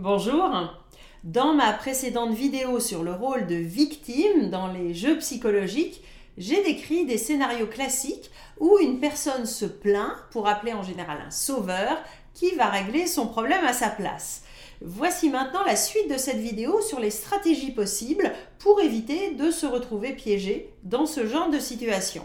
Bonjour. 0.00 0.52
Dans 1.24 1.54
ma 1.54 1.72
précédente 1.72 2.32
vidéo 2.32 2.78
sur 2.78 3.02
le 3.02 3.10
rôle 3.10 3.48
de 3.48 3.56
victime 3.56 4.48
dans 4.48 4.68
les 4.68 4.94
jeux 4.94 5.18
psychologiques, 5.18 6.04
j'ai 6.36 6.62
décrit 6.62 7.04
des 7.04 7.18
scénarios 7.18 7.66
classiques 7.66 8.30
où 8.60 8.78
une 8.78 9.00
personne 9.00 9.44
se 9.44 9.64
plaint 9.64 10.12
pour 10.30 10.46
appeler 10.46 10.72
en 10.72 10.84
général 10.84 11.18
un 11.26 11.32
sauveur 11.32 11.98
qui 12.32 12.52
va 12.52 12.66
régler 12.66 13.08
son 13.08 13.26
problème 13.26 13.64
à 13.64 13.72
sa 13.72 13.88
place. 13.88 14.44
Voici 14.82 15.30
maintenant 15.30 15.64
la 15.64 15.74
suite 15.74 16.08
de 16.08 16.16
cette 16.16 16.38
vidéo 16.38 16.80
sur 16.80 17.00
les 17.00 17.10
stratégies 17.10 17.72
possibles 17.72 18.32
pour 18.60 18.80
éviter 18.80 19.34
de 19.34 19.50
se 19.50 19.66
retrouver 19.66 20.12
piégé 20.12 20.72
dans 20.84 21.06
ce 21.06 21.26
genre 21.26 21.50
de 21.50 21.58
situation. 21.58 22.22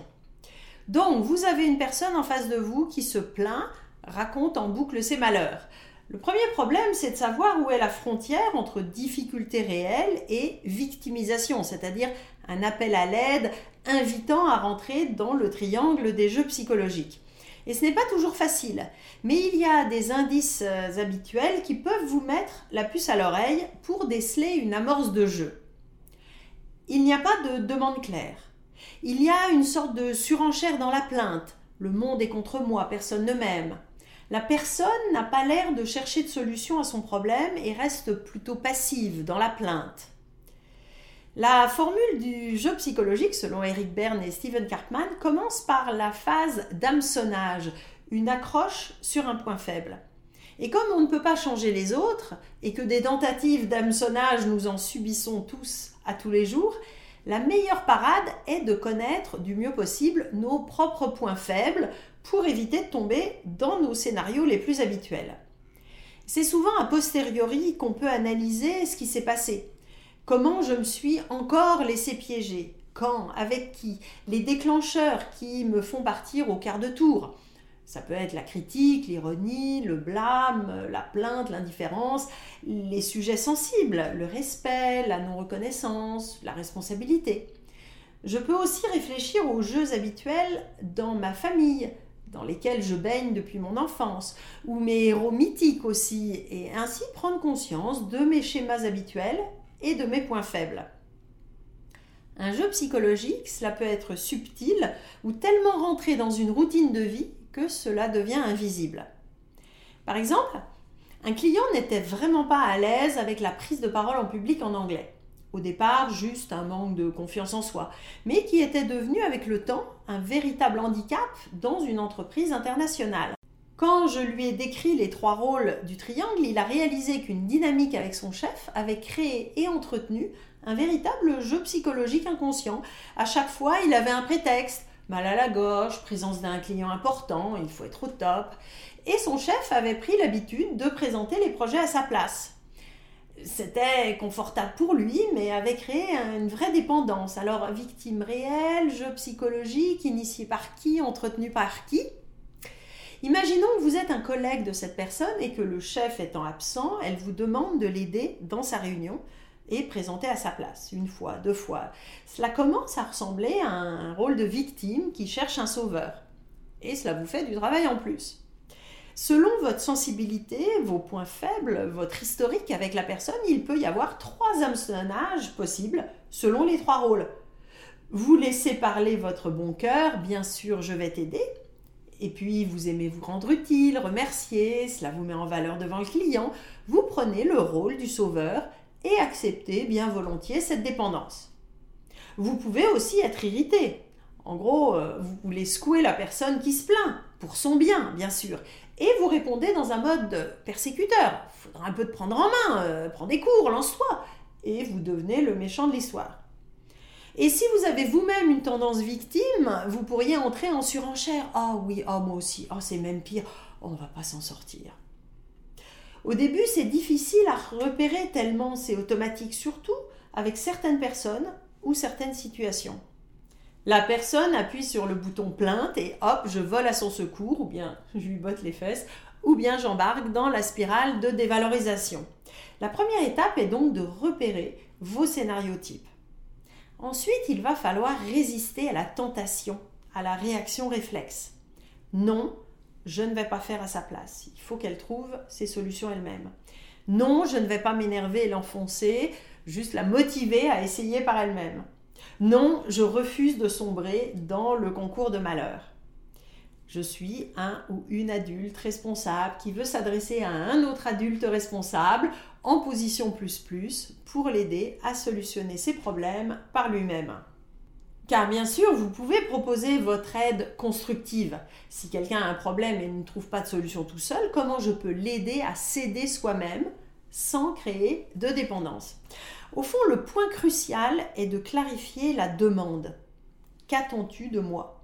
Donc, 0.90 1.24
vous 1.24 1.44
avez 1.44 1.66
une 1.66 1.80
personne 1.80 2.16
en 2.16 2.22
face 2.22 2.50
de 2.50 2.58
vous 2.58 2.86
qui 2.86 3.02
se 3.02 3.18
plaint, 3.18 3.66
raconte 4.04 4.58
en 4.58 4.70
boucle 4.70 5.02
ses 5.02 5.18
malheurs. 5.18 5.68
Le 6.14 6.20
premier 6.20 6.46
problème, 6.54 6.94
c'est 6.94 7.10
de 7.10 7.16
savoir 7.16 7.60
où 7.60 7.72
est 7.72 7.80
la 7.80 7.90
frontière 7.90 8.54
entre 8.54 8.82
difficulté 8.82 9.64
réelle 9.64 10.22
et 10.30 10.60
victimisation, 10.64 11.64
c'est-à-dire 11.64 12.10
un 12.48 12.62
appel 12.62 12.94
à 12.94 13.08
l'aide 13.08 13.50
invitant 13.88 14.48
à 14.48 14.58
rentrer 14.58 15.08
dans 15.08 15.34
le 15.34 15.50
triangle 15.50 16.14
des 16.14 16.30
jeux 16.30 16.46
psychologiques. 16.46 17.20
Et 17.66 17.74
ce 17.74 17.84
n'est 17.84 17.94
pas 17.94 18.06
toujours 18.12 18.36
facile, 18.36 18.88
mais 19.24 19.40
il 19.52 19.60
y 19.60 19.66
a 19.66 19.86
des 19.86 20.12
indices 20.12 20.64
euh, 20.64 21.02
habituels 21.02 21.64
qui 21.64 21.74
peuvent 21.74 22.06
vous 22.06 22.22
mettre 22.22 22.68
la 22.72 22.84
puce 22.84 23.10
à 23.10 23.16
l'oreille 23.16 23.66
pour 23.82 24.06
déceler 24.06 24.52
une 24.52 24.76
amorce 24.76 25.14
de 25.14 25.26
jeu. 25.26 25.64
Il 26.90 27.04
n'y 27.04 27.14
a 27.14 27.18
pas 27.18 27.42
de 27.50 27.66
demande 27.66 28.04
claire. 28.04 28.38
Il 29.02 29.24
y 29.24 29.32
a 29.32 29.50
une 29.52 29.64
sorte 29.64 29.96
de 29.96 30.14
surenchère 30.14 30.78
dans 30.78 30.92
la 30.92 31.02
plainte. 31.02 31.58
Le 31.80 31.90
monde 31.90 32.22
est 32.22 32.30
contre 32.30 32.60
moi, 32.60 32.88
personne 32.88 33.26
ne 33.26 33.34
m'aime. 33.34 33.80
La 34.32 34.40
personne 34.40 34.88
n'a 35.12 35.24
pas 35.24 35.46
l'air 35.46 35.74
de 35.74 35.86
chercher 35.86 36.24
de 36.24 36.28
solution 36.28 36.80
à 36.80 36.84
son 36.84 37.02
problème 37.02 37.58
et 37.58 37.74
reste 37.74 38.14
plutôt 38.14 38.56
passive 38.56 39.24
dans 39.24 39.38
la 39.38 39.50
plainte. 39.50 40.08
La 41.36 41.68
formule 41.68 42.20
du 42.20 42.58
jeu 42.58 42.76
psychologique, 42.76 43.34
selon 43.34 43.64
Eric 43.64 43.94
Berne 43.94 44.22
et 44.22 44.32
Steven 44.32 44.68
Karpman, 44.68 45.08
commence 45.20 45.62
par 45.62 45.92
la 45.92 46.12
phase 46.12 46.68
d'hameçonnage, 46.72 47.72
une 48.12 48.30
accroche 48.30 48.94
sur 49.02 49.28
un 49.28 49.36
point 49.36 49.58
faible. 49.58 49.98
Et 50.60 50.70
comme 50.70 50.94
on 50.96 51.02
ne 51.02 51.08
peut 51.08 51.24
pas 51.24 51.36
changer 51.36 51.72
les 51.72 51.94
autres, 51.94 52.36
et 52.62 52.74
que 52.74 52.84
des 52.84 53.02
tentatives 53.02 53.68
d'hameçonnage 53.68 54.46
nous 54.46 54.68
en 54.68 54.78
subissons 54.78 55.42
tous 55.42 55.94
à 56.06 56.14
tous 56.14 56.30
les 56.30 56.46
jours, 56.46 56.76
la 57.26 57.40
meilleure 57.40 57.86
parade 57.86 58.30
est 58.46 58.62
de 58.62 58.76
connaître 58.76 59.40
du 59.40 59.56
mieux 59.56 59.74
possible 59.74 60.30
nos 60.34 60.60
propres 60.60 61.08
points 61.08 61.36
faibles 61.36 61.90
pour 62.24 62.46
éviter 62.46 62.84
de 62.84 62.90
tomber 62.90 63.34
dans 63.46 63.80
nos 63.82 63.94
scénarios 63.94 64.46
les 64.46 64.58
plus 64.58 64.82
habituels. 64.82 65.38
C'est 66.26 66.44
souvent 66.44 66.76
a 66.80 66.86
posteriori 66.86 67.76
qu'on 67.78 67.94
peut 67.94 68.10
analyser 68.10 68.86
ce 68.86 68.96
qui 68.96 69.06
s'est 69.06 69.22
passé. 69.22 69.70
Comment 70.26 70.62
je 70.62 70.74
me 70.74 70.84
suis 70.84 71.20
encore 71.30 71.84
laissé 71.84 72.16
piéger? 72.16 72.76
Quand? 72.94 73.30
Avec 73.36 73.74
qui? 73.74 74.00
Les 74.28 74.40
déclencheurs 74.40 75.30
qui 75.32 75.66
me 75.66 75.82
font 75.82 76.02
partir 76.02 76.50
au 76.50 76.56
quart 76.56 76.80
de 76.80 76.88
tour? 76.88 77.36
Ça 77.86 78.00
peut 78.00 78.14
être 78.14 78.34
la 78.34 78.42
critique, 78.42 79.08
l'ironie, 79.08 79.82
le 79.82 79.98
blâme, 79.98 80.88
la 80.90 81.02
plainte, 81.02 81.50
l'indifférence, 81.50 82.28
les 82.66 83.02
sujets 83.02 83.36
sensibles, 83.36 84.14
le 84.16 84.26
respect, 84.26 85.06
la 85.08 85.20
non-reconnaissance, 85.20 86.40
la 86.44 86.54
responsabilité. 86.54 87.48
Je 88.24 88.38
peux 88.38 88.56
aussi 88.56 88.88
réfléchir 88.88 89.52
aux 89.52 89.62
jeux 89.62 89.94
habituels 89.94 90.66
dans 90.82 91.14
ma 91.16 91.34
famille, 91.34 91.92
dans 92.34 92.44
lesquels 92.44 92.84
je 92.84 92.96
baigne 92.96 93.34
depuis 93.34 93.60
mon 93.60 93.78
enfance, 93.78 94.36
ou 94.66 94.80
mes 94.80 95.06
héros 95.06 95.32
mythiques 95.32 95.86
aussi, 95.86 96.44
et 96.50 96.72
ainsi 96.74 97.04
prendre 97.14 97.40
conscience 97.40 98.10
de 98.10 98.20
mes 98.20 98.42
schémas 98.42 98.86
habituels 98.86 99.40
et 99.82 99.96
de 99.96 100.06
mes 100.06 100.22
points 100.22 100.44
faibles. 100.44 100.86
Un 102.38 102.52
jeu 102.52 102.70
psychologique, 102.72 103.48
cela 103.48 103.72
peut 103.72 103.84
être 103.86 104.16
subtil 104.16 104.92
ou 105.24 105.32
tellement 105.32 105.78
rentré 105.78 106.16
dans 106.16 106.32
une 106.32 106.52
routine 106.52 106.92
de 106.92 107.02
vie 107.02 107.28
que 107.52 107.68
cela 107.68 108.08
devient 108.10 108.34
invisible. 108.34 109.06
Par 110.06 110.18
exemple, 110.18 110.58
un 111.24 111.34
client 111.34 111.64
n'était 111.74 112.02
vraiment 112.02 112.44
pas 112.46 112.60
à 112.60 112.78
l'aise 112.78 113.18
avec 113.18 113.40
la 113.40 113.52
prise 113.52 113.82
de 113.82 113.88
parole 113.88 114.18
en 114.18 114.26
public 114.26 114.62
en 114.62 114.74
anglais. 114.74 115.14
Au 115.54 115.60
départ, 115.60 116.10
juste 116.10 116.52
un 116.52 116.64
manque 116.64 116.96
de 116.96 117.12
confiance 117.12 117.54
en 117.54 117.62
soi, 117.62 117.92
mais 118.26 118.44
qui 118.46 118.60
était 118.60 118.86
devenu 118.86 119.22
avec 119.22 119.46
le 119.46 119.64
temps 119.64 119.86
un 120.08 120.20
véritable 120.20 120.80
handicap 120.80 121.20
dans 121.54 121.80
une 121.80 122.00
entreprise 122.00 122.52
internationale. 122.52 123.36
Quand 123.78 124.08
je 124.08 124.20
lui 124.20 124.48
ai 124.48 124.54
décrit 124.54 124.96
les 124.96 125.12
trois 125.12 125.36
rôles 125.36 125.78
du 125.84 125.96
triangle, 125.96 126.42
il 126.44 126.58
a 126.58 126.64
réalisé 126.64 127.22
qu'une 127.22 127.46
dynamique 127.46 127.94
avec 127.94 128.16
son 128.16 128.32
chef 128.32 128.72
avait 128.74 129.00
créé 129.00 129.54
et 129.56 129.68
entretenu 129.68 130.32
un 130.66 130.74
véritable 130.74 131.40
jeu 131.42 131.62
psychologique 131.62 132.26
inconscient. 132.26 132.82
À 133.16 133.26
chaque 133.26 133.50
fois, 133.50 133.76
il 133.86 133.94
avait 133.94 134.10
un 134.10 134.24
prétexte, 134.24 134.88
mal 135.08 135.28
à 135.28 135.36
la 135.36 135.50
gorge, 135.50 136.02
présence 136.02 136.42
d'un 136.42 136.58
client 136.58 136.90
important, 136.90 137.58
il 137.62 137.70
faut 137.70 137.84
être 137.84 138.06
au 138.06 138.08
top. 138.08 138.56
Et 139.06 139.20
son 139.20 139.38
chef 139.38 139.72
avait 139.72 139.96
pris 139.96 140.18
l'habitude 140.18 140.78
de 140.78 140.90
présenter 140.90 141.36
les 141.40 141.52
projets 141.52 141.78
à 141.78 141.88
sa 141.88 142.02
place. 142.02 142.53
C'était 143.42 144.18
confortable 144.20 144.74
pour 144.78 144.94
lui, 144.94 145.20
mais 145.34 145.52
avait 145.52 145.76
créé 145.76 146.06
une 146.38 146.48
vraie 146.48 146.72
dépendance. 146.72 147.38
Alors, 147.38 147.72
victime 147.72 148.22
réelle, 148.22 148.92
jeu 148.92 149.14
psychologique, 149.16 150.06
initié 150.06 150.46
par 150.46 150.76
qui, 150.76 151.02
entretenu 151.02 151.50
par 151.50 151.86
qui? 151.86 152.02
Imaginons 153.24 153.68
que 153.78 153.82
vous 153.82 153.96
êtes 153.96 154.12
un 154.12 154.20
collègue 154.20 154.66
de 154.66 154.74
cette 154.74 154.96
personne 154.96 155.34
et 155.40 155.54
que 155.54 155.62
le 155.62 155.80
chef 155.80 156.20
étant 156.20 156.44
absent, 156.44 157.00
elle 157.02 157.16
vous 157.16 157.32
demande 157.32 157.80
de 157.80 157.88
l'aider 157.88 158.38
dans 158.42 158.64
sa 158.64 158.78
réunion 158.78 159.20
et 159.70 159.84
présenté 159.84 160.28
à 160.28 160.36
sa 160.36 160.52
place, 160.52 160.92
une 160.92 161.08
fois, 161.08 161.38
deux 161.38 161.54
fois. 161.54 161.92
Cela 162.26 162.50
commence 162.50 162.98
à 162.98 163.04
ressembler 163.04 163.62
à 163.64 163.70
un 163.70 164.14
rôle 164.14 164.36
de 164.36 164.44
victime 164.44 165.12
qui 165.14 165.26
cherche 165.26 165.58
un 165.58 165.68
sauveur. 165.68 166.22
Et 166.82 166.96
cela 166.96 167.14
vous 167.14 167.26
fait 167.26 167.46
du 167.46 167.56
travail 167.56 167.88
en 167.88 167.98
plus. 167.98 168.43
Selon 169.16 169.50
votre 169.62 169.80
sensibilité, 169.80 170.66
vos 170.84 170.98
points 170.98 171.26
faibles, 171.26 171.90
votre 171.94 172.24
historique 172.24 172.72
avec 172.72 172.94
la 172.94 173.04
personne, 173.04 173.36
il 173.48 173.64
peut 173.64 173.78
y 173.78 173.86
avoir 173.86 174.18
trois 174.18 174.64
hameçonnages 174.64 175.52
possibles 175.56 176.06
selon 176.32 176.64
les 176.64 176.80
trois 176.80 177.00
rôles. 177.00 177.28
Vous 178.10 178.36
laissez 178.36 178.74
parler 178.74 179.16
votre 179.16 179.52
bon 179.52 179.74
cœur, 179.74 180.20
bien 180.20 180.44
sûr, 180.44 180.82
je 180.82 180.94
vais 180.94 181.12
t'aider. 181.12 181.44
Et 182.22 182.30
puis, 182.30 182.66
vous 182.66 182.88
aimez 182.88 183.08
vous 183.08 183.24
rendre 183.24 183.52
utile, 183.52 184.00
remercier, 184.00 184.88
cela 184.88 185.12
vous 185.12 185.24
met 185.24 185.34
en 185.34 185.46
valeur 185.46 185.78
devant 185.78 186.00
le 186.00 186.06
client. 186.06 186.52
Vous 186.88 187.04
prenez 187.04 187.44
le 187.44 187.60
rôle 187.60 187.98
du 187.98 188.08
sauveur 188.08 188.64
et 189.04 189.16
accepter 189.20 189.84
bien 189.84 190.10
volontiers 190.10 190.62
cette 190.62 190.84
dépendance. 190.84 191.52
Vous 192.38 192.56
pouvez 192.56 192.88
aussi 192.88 193.20
être 193.20 193.44
irrité. 193.44 194.02
En 194.46 194.56
gros, 194.56 194.96
euh, 194.96 195.18
vous 195.20 195.38
voulez 195.44 195.66
secouer 195.66 196.02
la 196.02 196.14
personne 196.14 196.60
qui 196.60 196.74
se 196.74 196.86
plaint, 196.86 197.18
pour 197.44 197.58
son 197.58 197.76
bien, 197.76 198.12
bien 198.16 198.30
sûr, 198.30 198.58
et 198.98 199.10
vous 199.20 199.28
répondez 199.28 199.74
dans 199.74 199.92
un 199.92 199.98
mode 199.98 200.56
persécuteur. 200.64 201.42
Faudra 201.54 201.88
un 201.88 201.92
peu 201.92 202.06
te 202.06 202.14
prendre 202.14 202.38
en 202.38 202.48
main, 202.48 202.84
euh, 202.84 203.10
prends 203.10 203.28
des 203.28 203.42
cours, 203.42 203.70
lance-toi, 203.70 204.24
et 204.64 204.86
vous 204.86 205.02
devenez 205.02 205.42
le 205.42 205.54
méchant 205.54 205.88
de 205.88 205.92
l'histoire. 205.92 206.40
Et 207.36 207.50
si 207.50 207.66
vous 207.76 207.86
avez 207.86 208.06
vous-même 208.06 208.50
une 208.50 208.62
tendance 208.62 209.00
victime, 209.00 209.84
vous 209.90 210.04
pourriez 210.04 210.38
entrer 210.38 210.70
en 210.70 210.82
surenchère. 210.82 211.44
Ah 211.54 211.76
oui, 211.86 212.02
ah 212.08 212.20
moi 212.20 212.38
aussi, 212.38 212.66
ah 212.70 212.80
c'est 212.80 212.98
même 212.98 213.22
pire, 213.22 213.44
on 213.82 213.90
ne 213.90 213.98
va 213.98 214.06
pas 214.06 214.24
s'en 214.24 214.40
sortir. 214.40 214.98
Au 216.24 216.34
début, 216.34 216.64
c'est 216.74 216.86
difficile 216.86 217.46
à 217.48 217.58
repérer 217.76 218.30
tellement 218.32 218.78
c'est 218.78 218.96
automatique, 218.96 219.54
surtout 219.54 219.92
avec 220.34 220.56
certaines 220.56 221.02
personnes 221.02 221.52
ou 221.82 221.94
certaines 221.94 222.36
situations. 222.36 223.02
La 223.86 224.02
personne 224.02 224.56
appuie 224.56 224.84
sur 224.84 225.06
le 225.06 225.16
bouton 225.16 225.50
plainte 225.50 225.98
et 225.98 226.16
hop, 226.22 226.44
je 226.46 226.60
vole 226.60 226.88
à 226.88 226.94
son 226.94 227.10
secours, 227.10 227.62
ou 227.62 227.66
bien 227.66 227.98
je 228.16 228.28
lui 228.28 228.38
botte 228.38 228.64
les 228.64 228.72
fesses, 228.72 229.06
ou 229.44 229.56
bien 229.56 229.78
j'embarque 229.78 230.32
dans 230.32 230.50
la 230.50 230.62
spirale 230.62 231.20
de 231.20 231.30
dévalorisation. 231.30 232.26
La 232.80 232.90
première 232.90 233.28
étape 233.28 233.58
est 233.58 233.68
donc 233.68 233.94
de 233.94 234.02
repérer 234.02 234.78
vos 235.02 235.26
scénarios 235.26 235.76
types. 235.76 236.08
Ensuite, 237.00 237.50
il 237.50 237.62
va 237.62 237.76
falloir 237.76 238.18
résister 238.34 238.88
à 238.88 238.94
la 238.94 239.04
tentation, 239.04 239.78
à 240.16 240.24
la 240.24 240.36
réaction 240.36 240.88
réflexe. 240.88 241.54
Non, 242.14 242.56
je 243.06 243.24
ne 243.24 243.36
vais 243.36 243.48
pas 243.48 243.60
faire 243.60 243.82
à 243.82 243.88
sa 243.88 244.02
place. 244.02 244.48
Il 244.56 244.62
faut 244.62 244.78
qu'elle 244.78 244.98
trouve 244.98 245.38
ses 245.50 245.68
solutions 245.68 246.10
elle-même. 246.10 246.50
Non, 247.10 247.44
je 247.46 247.58
ne 247.58 247.66
vais 247.66 247.80
pas 247.82 247.92
m'énerver 247.92 248.46
et 248.46 248.50
l'enfoncer, 248.50 249.34
juste 249.68 249.94
la 249.94 250.04
motiver 250.04 250.70
à 250.70 250.82
essayer 250.82 251.20
par 251.20 251.38
elle-même. 251.38 251.84
Non, 252.40 252.84
je 252.90 253.04
refuse 253.04 253.58
de 253.58 253.68
sombrer 253.68 254.34
dans 254.36 254.76
le 254.76 254.92
concours 254.92 255.32
de 255.32 255.38
malheur. 255.38 255.82
Je 256.88 257.02
suis 257.02 257.48
un 257.58 257.82
ou 257.90 258.04
une 258.10 258.30
adulte 258.30 258.78
responsable 258.78 259.56
qui 259.62 259.72
veut 259.72 259.84
s'adresser 259.84 260.44
à 260.44 260.52
un 260.52 260.84
autre 260.84 261.08
adulte 261.08 261.46
responsable 261.48 262.30
en 262.64 262.80
position 262.80 263.32
plus 263.32 263.58
plus 263.60 264.14
pour 264.26 264.50
l'aider 264.50 265.00
à 265.04 265.16
solutionner 265.16 265.78
ses 265.78 265.94
problèmes 265.94 266.60
par 266.72 266.90
lui-même. 266.90 267.34
Car 268.28 268.48
bien 268.48 268.66
sûr, 268.66 268.94
vous 268.94 269.10
pouvez 269.10 269.42
proposer 269.42 269.98
votre 269.98 270.36
aide 270.36 270.76
constructive. 270.78 271.60
Si 271.90 272.10
quelqu'un 272.10 272.40
a 272.40 272.50
un 272.50 272.54
problème 272.54 273.02
et 273.02 273.08
ne 273.08 273.24
trouve 273.24 273.48
pas 273.48 273.62
de 273.62 273.68
solution 273.68 274.04
tout 274.04 274.20
seul, 274.20 274.52
comment 274.54 274.80
je 274.80 274.92
peux 274.92 275.12
l'aider 275.12 275.62
à 275.62 275.76
s'aider 275.76 276.28
soi-même 276.28 276.86
sans 277.34 277.74
créer 277.74 278.28
de 278.36 278.48
dépendance. 278.48 279.16
Au 279.76 279.82
fond, 279.82 279.98
le 280.08 280.24
point 280.24 280.48
crucial 280.50 281.26
est 281.36 281.48
de 281.48 281.58
clarifier 281.58 282.34
la 282.34 282.48
demande. 282.48 283.16
Qu'attends-tu 283.88 284.50
de 284.50 284.60
moi? 284.60 285.02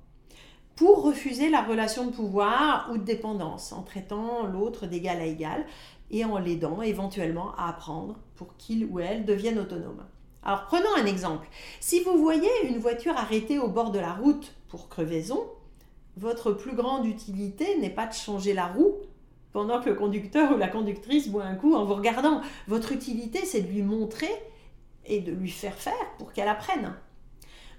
Pour 0.75 1.01
refuser 1.01 1.49
la 1.49 1.63
relation 1.63 2.05
de 2.05 2.11
pouvoir 2.11 2.87
ou 2.91 2.99
de 2.99 3.03
dépendance 3.03 3.73
en 3.73 3.81
traitant 3.81 4.45
l'autre 4.45 4.85
d'égal 4.85 5.19
à 5.19 5.25
égal 5.25 5.65
et 6.11 6.23
en 6.23 6.37
l'aidant 6.37 6.83
éventuellement 6.83 7.55
à 7.57 7.67
apprendre 7.67 8.19
pour 8.35 8.55
qu'il 8.57 8.85
ou 8.85 8.99
elle 8.99 9.25
devienne 9.25 9.57
autonome. 9.57 10.05
Alors 10.43 10.65
prenons 10.65 10.95
un 10.97 11.07
exemple. 11.07 11.47
Si 11.79 12.03
vous 12.03 12.17
voyez 12.19 12.49
une 12.69 12.77
voiture 12.77 13.17
arrêtée 13.17 13.57
au 13.57 13.69
bord 13.69 13.89
de 13.89 13.99
la 13.99 14.13
route 14.13 14.53
pour 14.67 14.87
crevaison, 14.87 15.49
votre 16.15 16.51
plus 16.51 16.75
grande 16.75 17.07
utilité 17.07 17.75
n'est 17.79 17.89
pas 17.89 18.05
de 18.05 18.13
changer 18.13 18.53
la 18.53 18.67
roue 18.67 18.93
pendant 19.51 19.81
que 19.81 19.89
le 19.89 19.95
conducteur 19.95 20.53
ou 20.53 20.57
la 20.57 20.67
conductrice 20.67 21.29
boit 21.29 21.43
un 21.43 21.55
coup 21.55 21.75
en 21.75 21.85
vous 21.85 21.95
regardant. 21.95 22.41
Votre 22.67 22.91
utilité, 22.91 23.45
c'est 23.45 23.61
de 23.61 23.67
lui 23.67 23.81
montrer 23.81 24.31
et 25.05 25.19
de 25.19 25.31
lui 25.31 25.49
faire 25.49 25.75
faire 25.75 25.93
pour 26.17 26.33
qu'elle 26.33 26.47
apprenne. 26.47 26.93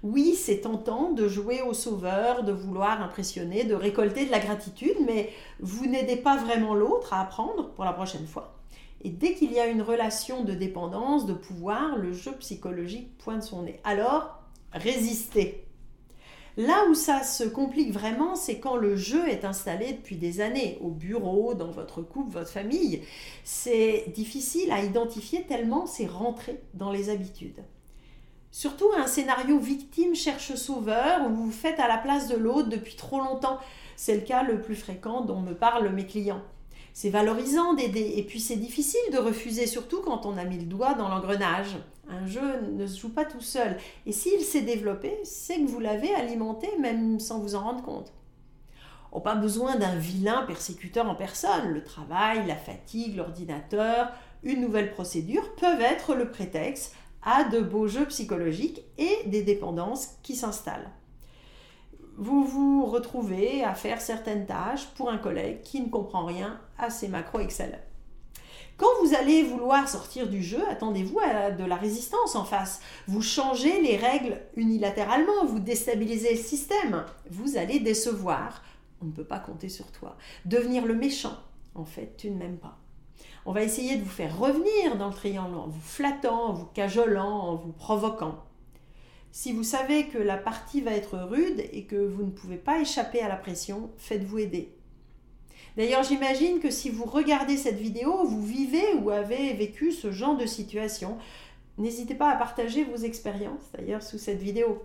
Oui, 0.03 0.33
c'est 0.35 0.61
tentant 0.61 1.11
de 1.11 1.27
jouer 1.27 1.61
au 1.61 1.73
sauveur, 1.73 2.43
de 2.43 2.51
vouloir 2.51 3.01
impressionner, 3.01 3.65
de 3.65 3.75
récolter 3.75 4.25
de 4.25 4.31
la 4.31 4.39
gratitude, 4.39 4.97
mais 5.05 5.29
vous 5.59 5.85
n'aidez 5.85 6.15
pas 6.15 6.37
vraiment 6.37 6.73
l'autre 6.73 7.13
à 7.13 7.21
apprendre 7.21 7.69
pour 7.71 7.85
la 7.85 7.93
prochaine 7.93 8.25
fois. 8.25 8.55
Et 9.03 9.09
dès 9.09 9.33
qu'il 9.35 9.51
y 9.51 9.59
a 9.59 9.67
une 9.67 9.81
relation 9.81 10.43
de 10.43 10.53
dépendance, 10.53 11.25
de 11.25 11.33
pouvoir, 11.33 11.97
le 11.97 12.13
jeu 12.13 12.31
psychologique 12.39 13.15
pointe 13.19 13.43
son 13.43 13.63
nez. 13.63 13.79
Alors, 13.83 14.39
résistez. 14.73 15.65
Là 16.57 16.85
où 16.89 16.95
ça 16.95 17.23
se 17.23 17.43
complique 17.43 17.91
vraiment, 17.91 18.35
c'est 18.35 18.59
quand 18.59 18.75
le 18.75 18.95
jeu 18.95 19.27
est 19.29 19.45
installé 19.45 19.93
depuis 19.93 20.17
des 20.17 20.41
années, 20.41 20.77
au 20.81 20.89
bureau, 20.89 21.53
dans 21.53 21.71
votre 21.71 22.01
couple, 22.01 22.31
votre 22.31 22.49
famille. 22.49 23.03
C'est 23.43 24.05
difficile 24.13 24.71
à 24.71 24.83
identifier 24.83 25.43
tellement 25.43 25.85
c'est 25.85 26.07
rentré 26.07 26.61
dans 26.73 26.91
les 26.91 27.09
habitudes. 27.09 27.63
Surtout 28.51 28.89
un 28.97 29.07
scénario 29.07 29.57
victime 29.59 30.13
cherche 30.13 30.55
sauveur 30.55 31.25
où 31.25 31.29
vous 31.29 31.45
vous 31.45 31.51
faites 31.51 31.79
à 31.79 31.87
la 31.87 31.97
place 31.97 32.27
de 32.27 32.35
l'autre 32.35 32.67
depuis 32.67 32.95
trop 32.95 33.19
longtemps. 33.19 33.59
C'est 33.95 34.15
le 34.15 34.21
cas 34.21 34.43
le 34.43 34.61
plus 34.61 34.75
fréquent 34.75 35.21
dont 35.21 35.39
me 35.39 35.53
parlent 35.53 35.89
mes 35.89 36.05
clients. 36.05 36.43
C'est 36.93 37.09
valorisant 37.09 37.73
d'aider 37.73 38.13
et 38.17 38.23
puis 38.23 38.39
c'est 38.39 38.57
difficile 38.57 38.99
de 39.13 39.17
refuser, 39.17 39.65
surtout 39.65 40.01
quand 40.01 40.25
on 40.25 40.37
a 40.37 40.43
mis 40.43 40.57
le 40.57 40.65
doigt 40.65 40.93
dans 40.93 41.09
l'engrenage. 41.09 41.77
Un 42.09 42.25
jeu 42.25 42.61
ne 42.73 42.85
se 42.85 42.99
joue 42.99 43.09
pas 43.09 43.25
tout 43.25 43.41
seul 43.41 43.77
et 44.05 44.11
s'il 44.11 44.41
s'est 44.41 44.61
développé, 44.61 45.17
c'est 45.23 45.57
que 45.57 45.67
vous 45.67 45.79
l'avez 45.79 46.13
alimenté 46.13 46.67
même 46.79 47.19
sans 47.19 47.39
vous 47.39 47.55
en 47.55 47.61
rendre 47.61 47.83
compte. 47.83 48.11
On 49.13 49.17
n'a 49.17 49.23
pas 49.23 49.35
besoin 49.35 49.75
d'un 49.75 49.95
vilain 49.95 50.43
persécuteur 50.43 51.09
en 51.09 51.15
personne. 51.15 51.69
Le 51.69 51.83
travail, 51.83 52.47
la 52.47 52.55
fatigue, 52.55 53.17
l'ordinateur, 53.17 54.11
une 54.43 54.61
nouvelle 54.61 54.91
procédure 54.91 55.53
peuvent 55.55 55.81
être 55.81 56.15
le 56.15 56.31
prétexte 56.31 56.95
à 57.23 57.43
de 57.43 57.59
beaux 57.59 57.87
jeux 57.87 58.05
psychologiques 58.07 58.83
et 58.97 59.17
des 59.27 59.43
dépendances 59.43 60.15
qui 60.23 60.35
s'installent. 60.35 60.89
Vous 62.21 62.43
vous 62.43 62.85
retrouvez 62.85 63.63
à 63.63 63.73
faire 63.73 63.99
certaines 63.99 64.45
tâches 64.45 64.85
pour 64.95 65.09
un 65.09 65.17
collègue 65.17 65.63
qui 65.63 65.81
ne 65.81 65.89
comprend 65.89 66.23
rien 66.23 66.61
à 66.77 66.91
ces 66.91 67.07
macros 67.07 67.39
Excel. 67.39 67.79
Quand 68.77 68.85
vous 69.01 69.15
allez 69.15 69.41
vouloir 69.41 69.89
sortir 69.89 70.29
du 70.29 70.43
jeu, 70.43 70.61
attendez-vous 70.69 71.17
à 71.17 71.49
de 71.49 71.65
la 71.65 71.77
résistance 71.77 72.35
en 72.35 72.43
face. 72.43 72.79
Vous 73.07 73.23
changez 73.23 73.81
les 73.81 73.97
règles 73.97 74.39
unilatéralement, 74.55 75.45
vous 75.47 75.57
déstabilisez 75.57 76.35
le 76.35 76.39
système. 76.39 77.05
Vous 77.31 77.57
allez 77.57 77.79
décevoir. 77.79 78.61
On 79.01 79.05
ne 79.05 79.11
peut 79.13 79.25
pas 79.25 79.39
compter 79.39 79.69
sur 79.69 79.91
toi. 79.91 80.15
Devenir 80.45 80.85
le 80.85 80.93
méchant. 80.93 81.39
En 81.73 81.85
fait, 81.85 82.17
tu 82.17 82.29
ne 82.29 82.37
m'aimes 82.37 82.59
pas. 82.59 82.77
On 83.47 83.51
va 83.51 83.63
essayer 83.63 83.95
de 83.97 84.03
vous 84.03 84.09
faire 84.09 84.37
revenir 84.37 84.95
dans 84.95 85.07
le 85.07 85.15
triangle 85.15 85.57
en 85.57 85.65
vous 85.65 85.81
flattant, 85.81 86.49
en 86.49 86.53
vous 86.53 86.67
cajolant, 86.67 87.31
en 87.31 87.55
vous 87.55 87.71
provoquant. 87.71 88.43
Si 89.31 89.53
vous 89.53 89.63
savez 89.63 90.07
que 90.07 90.17
la 90.17 90.37
partie 90.37 90.81
va 90.81 90.91
être 90.91 91.17
rude 91.17 91.63
et 91.71 91.85
que 91.85 91.95
vous 91.95 92.23
ne 92.23 92.31
pouvez 92.31 92.57
pas 92.57 92.81
échapper 92.81 93.21
à 93.21 93.29
la 93.29 93.37
pression, 93.37 93.89
faites-vous 93.97 94.39
aider. 94.39 94.73
D'ailleurs, 95.77 96.03
j'imagine 96.03 96.59
que 96.59 96.69
si 96.69 96.89
vous 96.89 97.05
regardez 97.05 97.55
cette 97.55 97.79
vidéo, 97.79 98.25
vous 98.25 98.45
vivez 98.45 98.93
ou 99.01 99.09
avez 99.09 99.53
vécu 99.53 99.93
ce 99.93 100.11
genre 100.11 100.35
de 100.35 100.45
situation. 100.45 101.17
N'hésitez 101.77 102.13
pas 102.13 102.29
à 102.29 102.35
partager 102.35 102.83
vos 102.83 102.97
expériences 102.97 103.71
d'ailleurs 103.73 104.03
sous 104.03 104.17
cette 104.17 104.41
vidéo. 104.41 104.83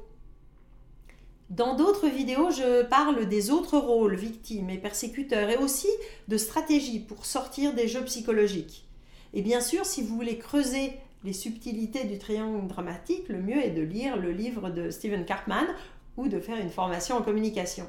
Dans 1.51 1.75
d'autres 1.75 2.09
vidéos, 2.09 2.51
je 2.51 2.85
parle 2.85 3.27
des 3.27 3.51
autres 3.51 3.79
rôles, 3.79 4.15
victimes 4.15 4.71
et 4.71 4.79
persécuteurs, 4.79 5.51
et 5.51 5.57
aussi 5.57 5.89
de 6.29 6.37
stratégies 6.37 7.01
pour 7.01 7.27
sortir 7.27 7.75
des 7.75 7.89
jeux 7.89 8.05
psychologiques. 8.05 8.87
Et 9.35 9.43
bien 9.43 9.61
sûr, 9.61 9.85
si 9.85 10.03
vous 10.03 10.15
voulez 10.15 10.39
creuser 10.39 10.93
les 11.25 11.33
subtilités 11.33 12.05
du 12.05 12.19
triangle 12.19 12.67
dramatique, 12.69 13.29
le 13.29 13.41
mieux 13.41 13.65
est 13.65 13.71
de 13.71 13.83
lire 13.83 14.17
le 14.17 14.31
livre 14.31 14.71
de 14.71 14.91
Stephen 14.91 15.25
Karpman 15.25 15.67
ou 16.17 16.29
de 16.29 16.41
faire 16.41 16.59
une 16.59 16.71
formation 16.71 17.17
en 17.17 17.23
communication. 17.23 17.87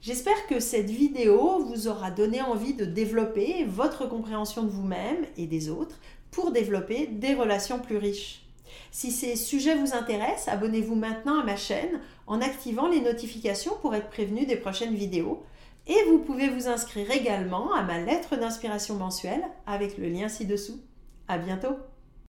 J'espère 0.00 0.46
que 0.46 0.60
cette 0.60 0.90
vidéo 0.90 1.64
vous 1.64 1.88
aura 1.88 2.10
donné 2.10 2.42
envie 2.42 2.74
de 2.74 2.84
développer 2.84 3.64
votre 3.64 4.08
compréhension 4.08 4.62
de 4.62 4.70
vous-même 4.70 5.26
et 5.36 5.46
des 5.46 5.68
autres 5.68 5.98
pour 6.30 6.52
développer 6.52 7.06
des 7.06 7.34
relations 7.34 7.80
plus 7.80 7.96
riches. 7.96 8.42
Si 8.90 9.10
ces 9.10 9.36
sujets 9.36 9.76
vous 9.76 9.94
intéressent, 9.94 10.48
abonnez-vous 10.48 10.94
maintenant 10.94 11.40
à 11.40 11.44
ma 11.44 11.56
chaîne 11.56 12.00
en 12.26 12.40
activant 12.40 12.88
les 12.88 13.00
notifications 13.00 13.76
pour 13.80 13.94
être 13.94 14.08
prévenu 14.08 14.46
des 14.46 14.56
prochaines 14.56 14.94
vidéos. 14.94 15.42
Et 15.86 16.02
vous 16.08 16.18
pouvez 16.18 16.48
vous 16.48 16.68
inscrire 16.68 17.10
également 17.10 17.72
à 17.72 17.82
ma 17.82 18.00
lettre 18.00 18.36
d'inspiration 18.36 18.96
mensuelle 18.96 19.44
avec 19.66 19.98
le 19.98 20.08
lien 20.08 20.28
ci-dessous. 20.28 20.80
À 21.28 21.38
bientôt! 21.38 21.76